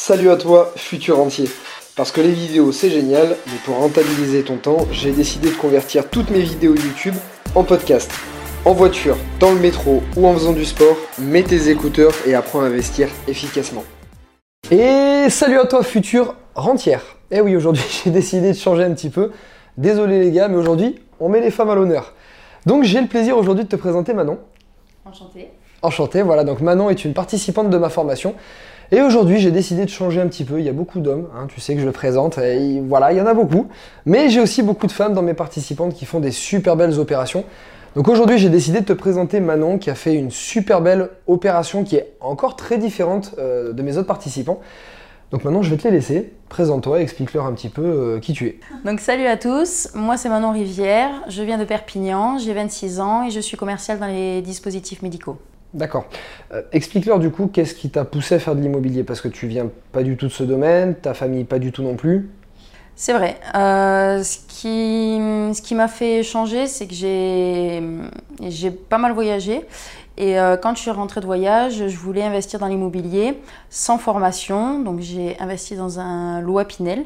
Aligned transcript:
Salut 0.00 0.30
à 0.30 0.36
toi, 0.36 0.72
futur 0.76 1.18
entier. 1.18 1.50
Parce 1.96 2.12
que 2.12 2.20
les 2.20 2.30
vidéos 2.30 2.70
c'est 2.70 2.88
génial, 2.88 3.36
mais 3.48 3.58
pour 3.64 3.78
rentabiliser 3.78 4.44
ton 4.44 4.56
temps, 4.56 4.86
j'ai 4.92 5.10
décidé 5.10 5.50
de 5.50 5.56
convertir 5.56 6.08
toutes 6.08 6.30
mes 6.30 6.38
vidéos 6.38 6.76
YouTube 6.76 7.16
en 7.56 7.64
podcast. 7.64 8.08
En 8.64 8.74
voiture, 8.74 9.16
dans 9.40 9.50
le 9.50 9.58
métro 9.58 10.04
ou 10.16 10.28
en 10.28 10.34
faisant 10.34 10.52
du 10.52 10.64
sport, 10.64 10.96
mets 11.18 11.42
tes 11.42 11.68
écouteurs 11.68 12.12
et 12.28 12.36
apprends 12.36 12.60
à 12.60 12.66
investir 12.66 13.08
efficacement. 13.26 13.82
Et 14.70 15.28
salut 15.30 15.58
à 15.58 15.66
toi 15.66 15.82
futur 15.82 16.36
rentière. 16.54 17.02
Eh 17.32 17.40
oui, 17.40 17.56
aujourd'hui 17.56 17.82
j'ai 18.04 18.12
décidé 18.12 18.52
de 18.52 18.56
changer 18.56 18.84
un 18.84 18.94
petit 18.94 19.10
peu. 19.10 19.32
Désolé 19.76 20.20
les 20.20 20.30
gars, 20.30 20.46
mais 20.46 20.58
aujourd'hui 20.58 21.00
on 21.18 21.28
met 21.28 21.40
les 21.40 21.50
femmes 21.50 21.70
à 21.70 21.74
l'honneur. 21.74 22.14
Donc 22.66 22.84
j'ai 22.84 23.00
le 23.00 23.08
plaisir 23.08 23.36
aujourd'hui 23.36 23.64
de 23.64 23.68
te 23.68 23.76
présenter 23.76 24.14
Manon. 24.14 24.38
Enchantée. 25.04 25.48
Enchanté, 25.82 26.22
voilà, 26.22 26.44
donc 26.44 26.60
Manon 26.60 26.88
est 26.88 27.04
une 27.04 27.14
participante 27.14 27.68
de 27.68 27.78
ma 27.78 27.88
formation. 27.88 28.36
Et 28.90 29.02
aujourd'hui, 29.02 29.38
j'ai 29.38 29.50
décidé 29.50 29.84
de 29.84 29.90
changer 29.90 30.18
un 30.20 30.28
petit 30.28 30.44
peu. 30.44 30.60
Il 30.60 30.64
y 30.64 30.68
a 30.68 30.72
beaucoup 30.72 31.00
d'hommes, 31.00 31.28
hein, 31.36 31.46
tu 31.46 31.60
sais 31.60 31.74
que 31.74 31.80
je 31.80 31.84
le 31.84 31.92
présente, 31.92 32.38
et 32.38 32.80
voilà, 32.80 33.12
il 33.12 33.18
y 33.18 33.20
en 33.20 33.26
a 33.26 33.34
beaucoup. 33.34 33.66
Mais 34.06 34.30
j'ai 34.30 34.40
aussi 34.40 34.62
beaucoup 34.62 34.86
de 34.86 34.92
femmes 34.92 35.12
dans 35.12 35.22
mes 35.22 35.34
participantes 35.34 35.94
qui 35.94 36.06
font 36.06 36.20
des 36.20 36.30
super 36.30 36.74
belles 36.74 36.98
opérations. 36.98 37.44
Donc 37.96 38.08
aujourd'hui, 38.08 38.38
j'ai 38.38 38.48
décidé 38.48 38.80
de 38.80 38.86
te 38.86 38.92
présenter 38.94 39.40
Manon 39.40 39.76
qui 39.76 39.90
a 39.90 39.94
fait 39.94 40.14
une 40.14 40.30
super 40.30 40.80
belle 40.80 41.10
opération 41.26 41.84
qui 41.84 41.96
est 41.96 42.14
encore 42.20 42.56
très 42.56 42.78
différente 42.78 43.34
euh, 43.38 43.74
de 43.74 43.82
mes 43.82 43.98
autres 43.98 44.06
participants. 44.06 44.60
Donc 45.32 45.44
maintenant, 45.44 45.60
je 45.60 45.68
vais 45.68 45.76
te 45.76 45.86
les 45.86 45.94
laisser. 45.94 46.32
Présente-toi, 46.48 47.02
explique-leur 47.02 47.44
un 47.44 47.52
petit 47.52 47.68
peu 47.68 47.82
euh, 47.82 48.20
qui 48.20 48.32
tu 48.32 48.46
es. 48.46 48.60
Donc 48.86 49.00
salut 49.00 49.26
à 49.26 49.36
tous, 49.36 49.90
moi 49.94 50.16
c'est 50.16 50.30
Manon 50.30 50.52
Rivière, 50.52 51.10
je 51.28 51.42
viens 51.42 51.58
de 51.58 51.64
Perpignan, 51.64 52.38
j'ai 52.38 52.54
26 52.54 53.00
ans 53.00 53.26
et 53.26 53.30
je 53.30 53.40
suis 53.40 53.58
commerciale 53.58 53.98
dans 53.98 54.06
les 54.06 54.40
dispositifs 54.40 55.02
médicaux. 55.02 55.36
D'accord. 55.74 56.06
Euh, 56.52 56.62
explique-leur 56.72 57.18
du 57.18 57.30
coup 57.30 57.46
qu'est-ce 57.46 57.74
qui 57.74 57.90
t'a 57.90 58.04
poussé 58.04 58.36
à 58.36 58.38
faire 58.38 58.54
de 58.54 58.60
l'immobilier? 58.60 59.04
Parce 59.04 59.20
que 59.20 59.28
tu 59.28 59.46
viens 59.46 59.68
pas 59.92 60.02
du 60.02 60.16
tout 60.16 60.26
de 60.26 60.32
ce 60.32 60.42
domaine, 60.42 60.94
ta 60.94 61.14
famille 61.14 61.44
pas 61.44 61.58
du 61.58 61.72
tout 61.72 61.82
non 61.82 61.94
plus. 61.94 62.30
C'est 62.96 63.12
vrai. 63.12 63.38
Euh, 63.54 64.22
ce 64.24 64.38
qui, 64.48 65.74
m'a 65.74 65.88
fait 65.88 66.22
changer, 66.22 66.66
c'est 66.66 66.86
que 66.86 66.94
j'ai, 66.94 67.82
j'ai 68.48 68.70
pas 68.70 68.98
mal 68.98 69.12
voyagé. 69.12 69.60
Et 70.16 70.40
euh, 70.40 70.56
quand 70.56 70.74
je 70.74 70.80
suis 70.80 70.90
rentrée 70.90 71.20
de 71.20 71.26
voyage, 71.26 71.86
je 71.86 71.96
voulais 71.96 72.24
investir 72.24 72.58
dans 72.58 72.66
l'immobilier 72.66 73.38
sans 73.70 73.98
formation. 73.98 74.80
Donc 74.80 75.00
j'ai 75.00 75.38
investi 75.38 75.76
dans 75.76 76.00
un 76.00 76.40
Loi 76.40 76.64
Pinel. 76.64 77.04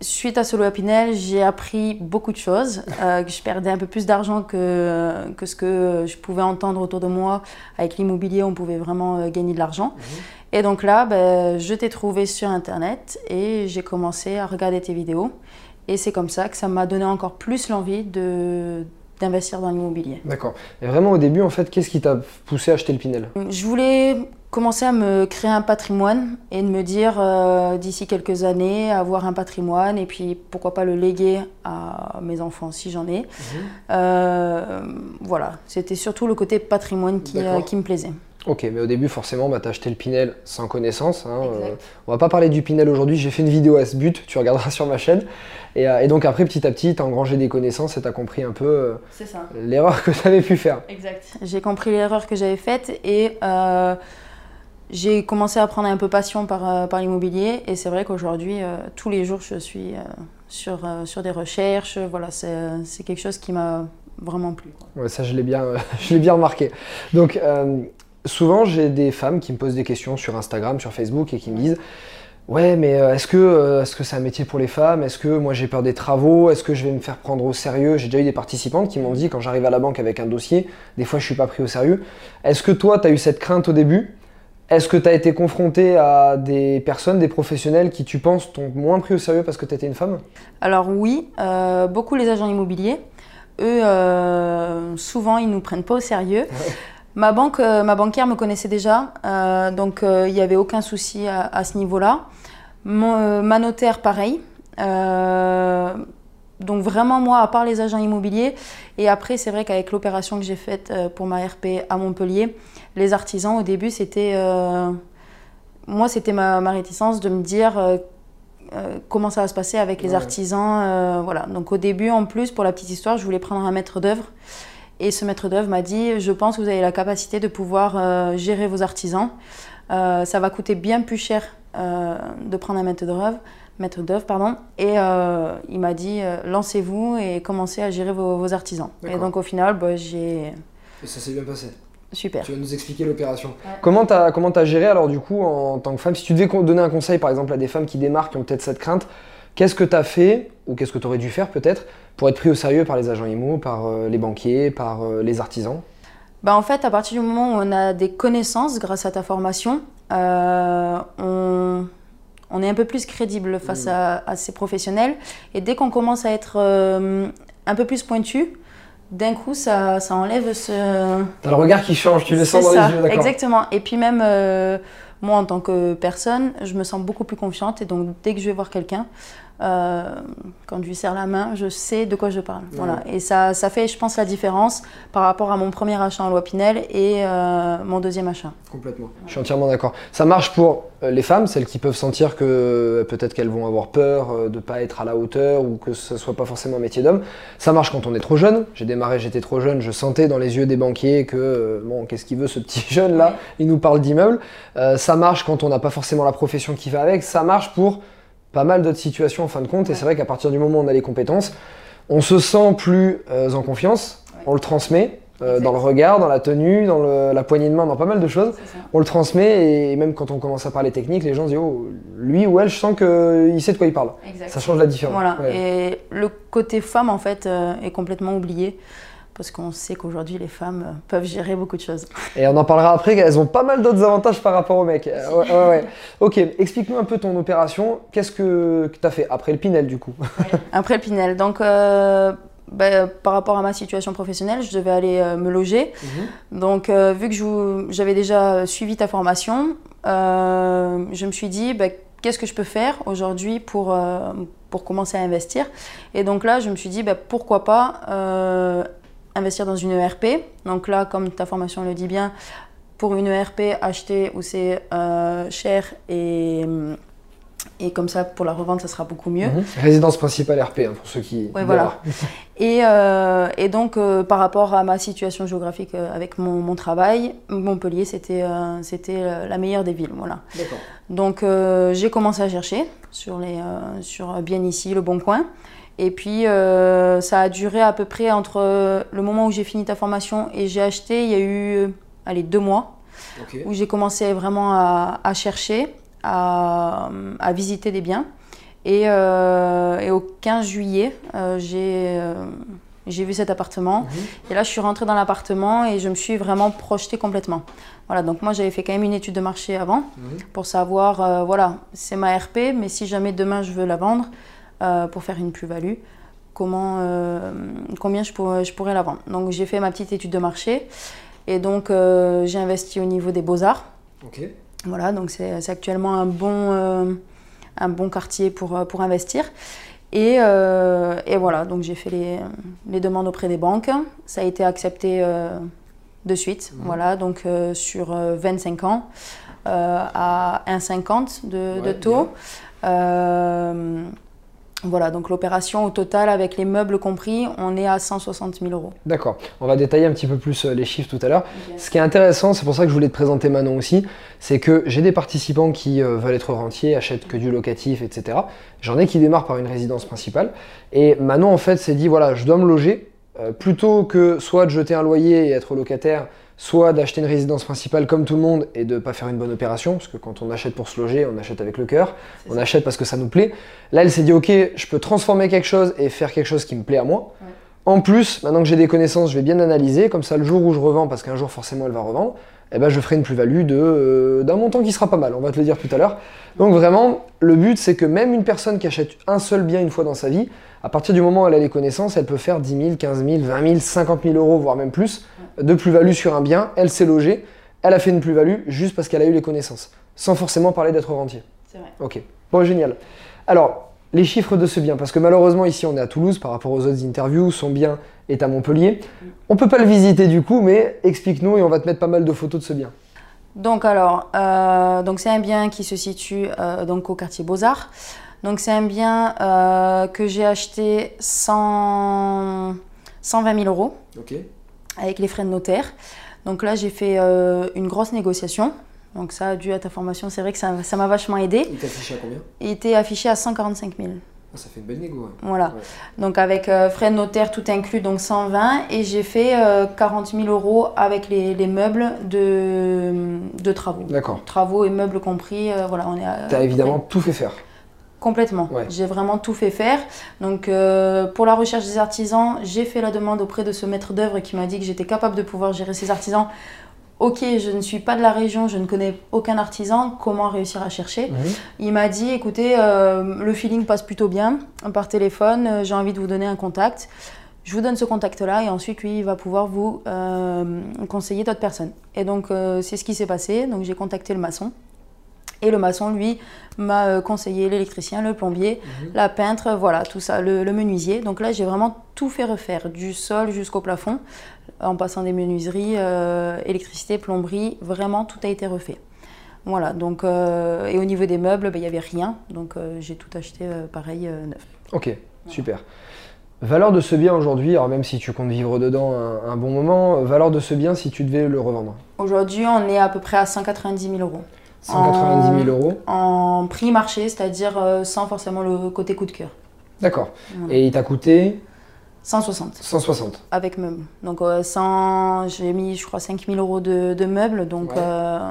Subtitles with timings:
[0.00, 2.82] Euh, suite à Loi Pinel, j'ai appris beaucoup de choses.
[2.98, 7.00] que je perdais un peu plus d'argent que, que ce que je pouvais entendre autour
[7.00, 7.42] de moi.
[7.78, 9.94] Avec l'immobilier, on pouvait vraiment gagner de l'argent.
[9.96, 10.00] Mmh.
[10.52, 14.94] Et donc là, ben, je t'ai trouvé sur Internet et j'ai commencé à regarder tes
[14.94, 15.32] vidéos.
[15.86, 18.84] Et c'est comme ça que ça m'a donné encore plus l'envie de
[19.20, 20.20] d'investir dans l'immobilier.
[20.24, 20.54] D'accord.
[20.82, 23.28] Et vraiment au début, en fait, qu'est-ce qui t'a poussé à acheter le Pinel?
[23.48, 24.16] Je voulais
[24.50, 29.24] commencer à me créer un patrimoine et de me dire euh, d'ici quelques années avoir
[29.26, 33.20] un patrimoine et puis pourquoi pas le léguer à mes enfants si j'en ai.
[33.20, 33.26] Mhm.
[33.90, 34.80] Euh,
[35.20, 38.12] voilà, c'était surtout le côté patrimoine qui, euh, qui me plaisait.
[38.46, 41.26] Ok, mais au début, forcément, bah, tu as acheté le Pinel sans connaissance.
[41.26, 41.74] Hein, euh,
[42.06, 44.38] on va pas parler du Pinel aujourd'hui, j'ai fait une vidéo à ce but, tu
[44.38, 45.24] regarderas sur ma chaîne.
[45.76, 48.12] Et, euh, donc après, petit à petit, tu as engrangé des connaissances et tu as
[48.12, 48.94] compris un peu euh,
[49.54, 50.80] l'erreur que tu avais pu faire.
[50.88, 51.22] Exact.
[51.42, 53.36] J'ai compris l'erreur que j'avais faite et
[54.92, 57.62] j'ai commencé à prendre un peu passion par, par l'immobilier.
[57.66, 58.56] Et c'est vrai qu'aujourd'hui,
[58.96, 59.92] tous les jours, je suis
[60.48, 61.98] sur, sur des recherches.
[61.98, 63.86] Voilà, c'est quelque chose qui m'a
[64.20, 64.72] vraiment plu.
[64.96, 65.64] Ouais, ça, je l'ai bien,
[66.10, 66.72] bien remarqué.
[67.14, 67.38] Donc,
[68.24, 71.50] souvent, j'ai des femmes qui me posent des questions sur Instagram, sur Facebook et qui
[71.50, 71.76] me disent
[72.50, 75.04] Ouais, mais euh, est-ce que euh, est-ce que c'est un métier pour les femmes?
[75.04, 76.50] Est-ce que moi j'ai peur des travaux?
[76.50, 77.96] Est-ce que je vais me faire prendre au sérieux?
[77.96, 80.26] J'ai déjà eu des participantes qui m'ont dit quand j'arrive à la banque avec un
[80.26, 82.02] dossier, des fois je suis pas pris au sérieux.
[82.42, 84.16] Est-ce que toi tu as eu cette crainte au début?
[84.68, 88.72] Est-ce que tu as été confronté à des personnes, des professionnels qui tu penses t'ont
[88.74, 90.18] moins pris au sérieux parce que tu étais une femme?
[90.60, 92.96] Alors oui, euh, beaucoup les agents immobiliers.
[93.60, 93.82] Eux,
[94.96, 96.46] souvent, ils nous prennent pas au sérieux.
[97.16, 100.80] Ma, banque, euh, ma banquière me connaissait déjà, euh, donc euh, il n'y avait aucun
[100.80, 102.26] souci à, ce niveau-là.
[102.84, 104.40] ma notaire, pareil.
[104.78, 108.54] donc vraiment, moi, à part les agents immobiliers,
[108.96, 112.56] et après, c'est vrai qu'avec l'opération que j'ai faite pour ma RP à Montpellier,
[112.96, 114.36] les artisans, au début, c'était...
[115.88, 117.72] moi, c'était ma, ma, réticence de me dire...
[119.08, 121.22] comment ça va se passer avec les artisans.
[121.24, 121.46] voilà.
[121.46, 124.26] Donc au début, en plus, pour la petite histoire, je voulais prendre un maître d'œuvre.
[125.00, 127.96] Et ce maître d'œuvre m'a dit Je pense que vous avez la capacité de pouvoir
[127.96, 129.30] euh, gérer vos artisans.
[129.90, 131.42] Euh, ça va coûter bien plus cher
[131.76, 133.38] euh, de prendre un maître d'œuvre.
[133.78, 134.56] Maître d'œuvre, pardon.
[134.76, 134.96] Et
[135.70, 138.90] il m'a dit lancez-vous et commencez à gérer vos, artisans.
[139.08, 140.52] Et donc au final, bah, j'ai.
[141.02, 141.68] Et ça s'est bien passé.
[142.12, 142.44] Super.
[142.44, 143.54] Tu vas nous expliquer l'opération.
[143.80, 146.14] Comment tu as, comment as géré alors du coup en tant que femme?
[146.14, 148.42] Si tu devais donner un conseil par exemple à des femmes qui démarrent, qui ont
[148.42, 149.06] peut-être cette crainte,
[149.54, 151.86] Qu'est-ce que tu as fait, ou qu'est-ce que tu aurais dû faire peut-être,
[152.20, 155.22] pour être pris au sérieux par les agents IMO, par euh, les banquiers, par euh,
[155.22, 155.80] les artisans
[156.42, 159.22] bah en fait, à partir du moment où on a des connaissances grâce à ta
[159.22, 164.22] formation, euh, on, est un peu plus crédible face mmh.
[164.26, 165.16] à, ces professionnels.
[165.52, 168.54] Et dès qu'on commence à être un peu plus pointu,
[169.10, 170.72] d'un coup, ça, ça, enlève ce.
[171.42, 173.62] T'as le regard qui change, tu le sens dans les yeux, d'accord Exactement.
[173.70, 174.22] Et puis même
[175.22, 177.82] moi, en tant que personne, je me sens beaucoup plus confiante.
[177.82, 179.06] Et donc, dès que je vais voir quelqu'un,
[179.60, 180.04] euh,
[180.66, 182.62] quand je lui serre la main, je sais de quoi je parle.
[182.72, 183.02] Voilà.
[183.06, 186.30] Et ça, ça fait, je pense, la différence par rapport à mon premier achat en
[186.30, 188.52] loi Pinel et euh, mon deuxième achat.
[188.70, 189.10] Complètement.
[189.26, 189.92] Je suis entièrement d'accord.
[190.12, 193.88] Ça marche pour euh, les femmes, celles qui peuvent sentir que peut-être qu'elles vont avoir
[193.88, 196.78] peur de ne pas être à la hauteur ou que ce ne soit pas forcément
[196.78, 197.22] un métier d'homme.
[197.58, 198.64] Ça marche quand on est trop jeune.
[198.74, 202.24] J'ai démarré, j'étais trop jeune, je sentais dans les yeux des banquiers que, bon, qu'est-ce
[202.24, 204.38] qu'il veut ce petit jeune là Il nous parle d'immeuble.
[204.96, 207.22] ça marche quand on n'a pas forcément la profession qui va avec.
[207.22, 208.00] Ça marche pour
[208.52, 209.90] pas mal d'autres situations en fin de compte.
[209.90, 211.52] Et c'est vrai qu'à partir du moment où on a les compétences,
[212.08, 215.18] on se sent plus euh, en confiance, on le transmet.
[215.42, 218.04] euh, dans le regard, dans la tenue, dans le- la poignée de main, dans pas
[218.04, 218.52] mal de choses.
[218.92, 221.58] On le transmet et même quand on commence à parler technique, les gens se disent
[221.58, 221.86] oh,
[222.18, 224.10] lui ou elle, je sens qu'il sait de quoi il parle.
[224.28, 224.50] Exact.
[224.50, 225.14] Ça change la différence.
[225.14, 225.38] Voilà.
[225.40, 225.56] Ouais.
[225.56, 228.78] Et le côté femme, en fait, euh, est complètement oublié.
[229.40, 232.04] Parce qu'on sait qu'aujourd'hui, les femmes euh, peuvent gérer beaucoup de choses.
[232.36, 235.06] Et on en parlera après, elles ont pas mal d'autres avantages par rapport aux mecs.
[235.06, 235.84] Euh, ouais, ouais, ouais.
[236.20, 238.00] Ok, explique-nous un peu ton opération.
[238.12, 240.12] Qu'est-ce que tu as fait après le Pinel du coup
[240.72, 242.34] Après le Pinel, donc euh,
[242.70, 245.94] bah, par rapport à ma situation professionnelle, je devais aller euh, me loger.
[246.52, 251.86] Donc, euh, vu que j'avais déjà suivi ta formation, je me suis dit, bah,
[252.20, 253.98] qu'est-ce que je peux faire aujourd'hui pour,
[254.68, 255.64] pour commencer à investir?
[256.12, 258.84] Et donc là, je me suis dit, bah, pourquoi pas euh,
[259.40, 260.26] investir dans une ERP
[260.64, 262.32] Donc là, comme ta formation le dit bien,
[263.00, 266.66] pour une ERP, acheter où c'est euh, cher et,
[267.80, 269.46] et comme ça, pour la revente, ça sera beaucoup mieux.
[269.46, 269.64] Mhm.
[269.80, 271.50] Résidence principale RP, hein, pour ceux qui.
[271.54, 272.02] Ouais, voilà.
[272.58, 277.34] Et, euh, et donc, euh, par rapport à ma situation géographique avec mon, mon travail,
[277.48, 278.44] Montpellier, c'était
[278.82, 280.12] c'était la meilleure des villes.
[280.14, 280.40] Voilà.
[281.08, 281.42] Donc,
[281.92, 283.58] j'ai commencé à chercher sur, les,
[284.02, 285.46] sur bien ici, le bon coin.
[286.02, 289.64] Et puis, euh, ça a duré à peu près entre euh, le moment où j'ai
[289.64, 291.88] fini ta formation et j'ai acheté, il y a eu, euh,
[292.24, 292.96] allez, deux mois
[293.66, 298.24] où j'ai commencé vraiment à, à chercher, à, à visiter des biens.
[298.86, 302.18] Et, euh, et au 15 juillet, euh, j'ai
[303.06, 304.06] j'ai vu cet appartement.
[304.50, 307.62] Et là, je suis rentrée dans l'appartement et je me suis vraiment projetée complètement.
[308.06, 310.04] Voilà, donc moi, j'avais fait quand même une étude de marché avant
[310.52, 314.26] pour savoir, voilà, c'est ma RP, mais si jamais demain je veux la vendre
[314.82, 315.94] euh, pour faire une plus-value,
[316.54, 317.52] comment, euh,
[317.98, 319.20] combien je pourrais, je pourrais la vendre.
[319.26, 320.86] Donc j'ai fait ma petite étude de marché
[321.46, 323.84] et donc euh, j'ai investi au niveau des beaux-arts.
[324.24, 324.42] Ok.
[324.84, 327.18] Voilà, donc c'est actuellement un bon,
[327.76, 329.44] un bon quartier pour, pour investir.
[330.12, 332.38] Et, et voilà, donc j'ai fait les,
[332.88, 333.90] les demandes auprès des banques.
[334.24, 335.22] Ça a été accepté
[336.24, 337.44] de suite, voilà, donc
[337.74, 339.08] sur euh, 25 ans
[339.66, 342.28] euh, à 1,50 de, de taux.
[342.84, 344.04] Euh,
[344.82, 348.92] voilà, donc l'opération au total, avec les meubles compris, on est à 160 000 euros.
[349.04, 349.36] D'accord.
[349.60, 351.44] On va détailler un petit peu plus euh, les chiffres tout à l'heure.
[351.76, 354.06] Ce qui est intéressant, c'est pour ça que je voulais te présenter Manon aussi,
[354.38, 358.38] c'est que j'ai des participants qui euh, veulent être rentiers, achètent que du locatif, etc.
[358.80, 360.52] J'en ai qui démarrent par une résidence principale.
[360.92, 363.09] Et Manon, en fait, s'est dit voilà, je dois me loger.
[363.40, 366.26] Euh, plutôt que soit de jeter un loyer et être locataire,
[366.56, 369.52] soit d'acheter une résidence principale comme tout le monde et de pas faire une bonne
[369.52, 372.14] opération, parce que quand on achète pour se loger, on achète avec le cœur,
[372.48, 372.60] on ça.
[372.60, 373.52] achète parce que ça nous plaît.
[373.92, 376.76] Là, elle s'est dit ok, je peux transformer quelque chose et faire quelque chose qui
[376.76, 377.32] me plaît à moi.
[377.40, 377.48] Ouais.
[377.86, 380.62] En plus, maintenant que j'ai des connaissances, je vais bien analyser, comme ça le jour
[380.62, 382.34] où je revends, parce qu'un jour forcément elle va revendre,
[382.72, 385.40] eh ben, je ferai une plus-value de, euh, d'un montant qui sera pas mal, on
[385.40, 386.18] va te le dire tout à l'heure.
[386.56, 389.90] Donc vraiment, le but c'est que même une personne qui achète un seul bien une
[389.90, 390.48] fois dans sa vie,
[390.82, 393.24] à partir du moment où elle a les connaissances, elle peut faire 10 000, 15
[393.24, 395.26] 000, 20 000, 50 000 euros, voire même plus,
[395.60, 397.44] de plus-value sur un bien, elle s'est logée,
[397.82, 400.92] elle a fait une plus-value juste parce qu'elle a eu les connaissances, sans forcément parler
[400.92, 401.42] d'être rentier.
[401.66, 401.92] C'est vrai.
[402.00, 402.20] Ok,
[402.52, 402.96] bon, génial.
[403.46, 406.50] Alors, les chiffres de ce bien, parce que malheureusement, ici, on est à Toulouse par
[406.50, 409.00] rapport aux autres interviews, son bien est à Montpellier.
[409.48, 412.06] On peut pas le visiter du coup, mais explique-nous et on va te mettre pas
[412.06, 412.90] mal de photos de ce bien.
[413.56, 417.90] Donc alors, euh, donc c'est un bien qui se situe euh, donc au quartier Beaux-Arts.
[418.42, 422.74] Donc c'est un bien euh, que j'ai acheté 100,
[423.22, 423.94] 120 000 euros
[424.96, 425.92] avec les frais de notaire.
[426.46, 427.18] Donc là j'ai fait
[427.74, 428.72] une grosse négociation.
[429.14, 431.66] Donc ça, dû à ta formation, c'est vrai que ça ça m'a vachement aidé.
[431.70, 432.38] Il t'affiche à combien?
[432.60, 434.10] Il était affiché à 145 000.
[434.54, 435.30] Ça fait une belle négo.
[435.42, 435.66] Voilà.
[435.66, 435.80] Ouais.
[436.18, 438.88] Donc avec euh, frais de notaire tout inclus, donc 120.
[438.90, 444.04] Et j'ai fait euh, 40 000 euros avec les, les meubles de, de travaux.
[444.08, 444.40] D'accord.
[444.44, 445.70] Travaux et meubles compris.
[445.72, 447.52] euh, voilà, on est T'as évidemment tout fait faire.
[448.18, 448.68] Complètement.
[448.70, 448.86] Ouais.
[448.90, 449.98] J'ai vraiment tout fait faire.
[450.40, 454.12] Donc, euh, pour la recherche des artisans, j'ai fait la demande auprès de ce maître
[454.12, 456.46] d'œuvre qui m'a dit que j'étais capable de pouvoir gérer ces artisans.
[457.20, 460.82] Ok, je ne suis pas de la région, je ne connais aucun artisan, comment réussir
[460.82, 461.30] à chercher?
[461.78, 464.58] Il m'a dit écoutez, euh, le feeling passe plutôt bien
[464.94, 467.10] par téléphone, euh, j'ai envie de vous donner un contact.
[467.62, 471.60] Je vous donne ce contact-là et ensuite, lui, il va pouvoir vous euh, conseiller d'autres
[471.60, 471.92] personnes.
[472.16, 473.66] Et donc, euh, c'est ce qui s'est passé.
[473.66, 474.72] Donc, j'ai contacté le maçon.
[475.62, 476.38] Et le maçon, lui,
[476.78, 479.10] m'a euh, conseillé l'électricien, le plombier, Mhm.
[479.14, 481.20] la peintre, voilà, tout ça, le, le menuisier.
[481.20, 484.18] Donc là, j'ai vraiment tout fait refaire, du sol jusqu'au plafond,
[484.80, 488.96] en passant des menuiseries, euh, électricité, plomberie, vraiment tout a été refait.
[489.66, 492.96] Voilà, donc, euh, et au niveau des meubles, ben, il n'y avait rien, donc euh,
[493.00, 494.66] j'ai tout acheté pareil, neuf.
[494.92, 495.14] Ok,
[495.46, 495.84] super.
[496.62, 499.70] Valeur de ce bien aujourd'hui, alors même si tu comptes vivre dedans un, un bon
[499.70, 501.94] moment, valeur de ce bien si tu devais le revendre?
[502.18, 504.42] Aujourd'hui, on est à peu près à 190 000 euros
[504.82, 506.00] 190 000 euros.
[506.06, 509.50] en prix marché, c'est-à-dire euh, sans forcément le côté coup de cœur.
[510.00, 510.30] D'accord.
[510.58, 510.74] Voilà.
[510.74, 511.60] Et il t'a coûté
[512.22, 512.74] 160.
[512.76, 513.42] 160.
[513.50, 514.04] Avec meubles.
[514.22, 517.66] Donc, euh, 100 j'ai mis, je crois, 5000 euros de, de meubles.
[517.68, 517.98] Donc, Ouais.
[517.98, 518.50] euh,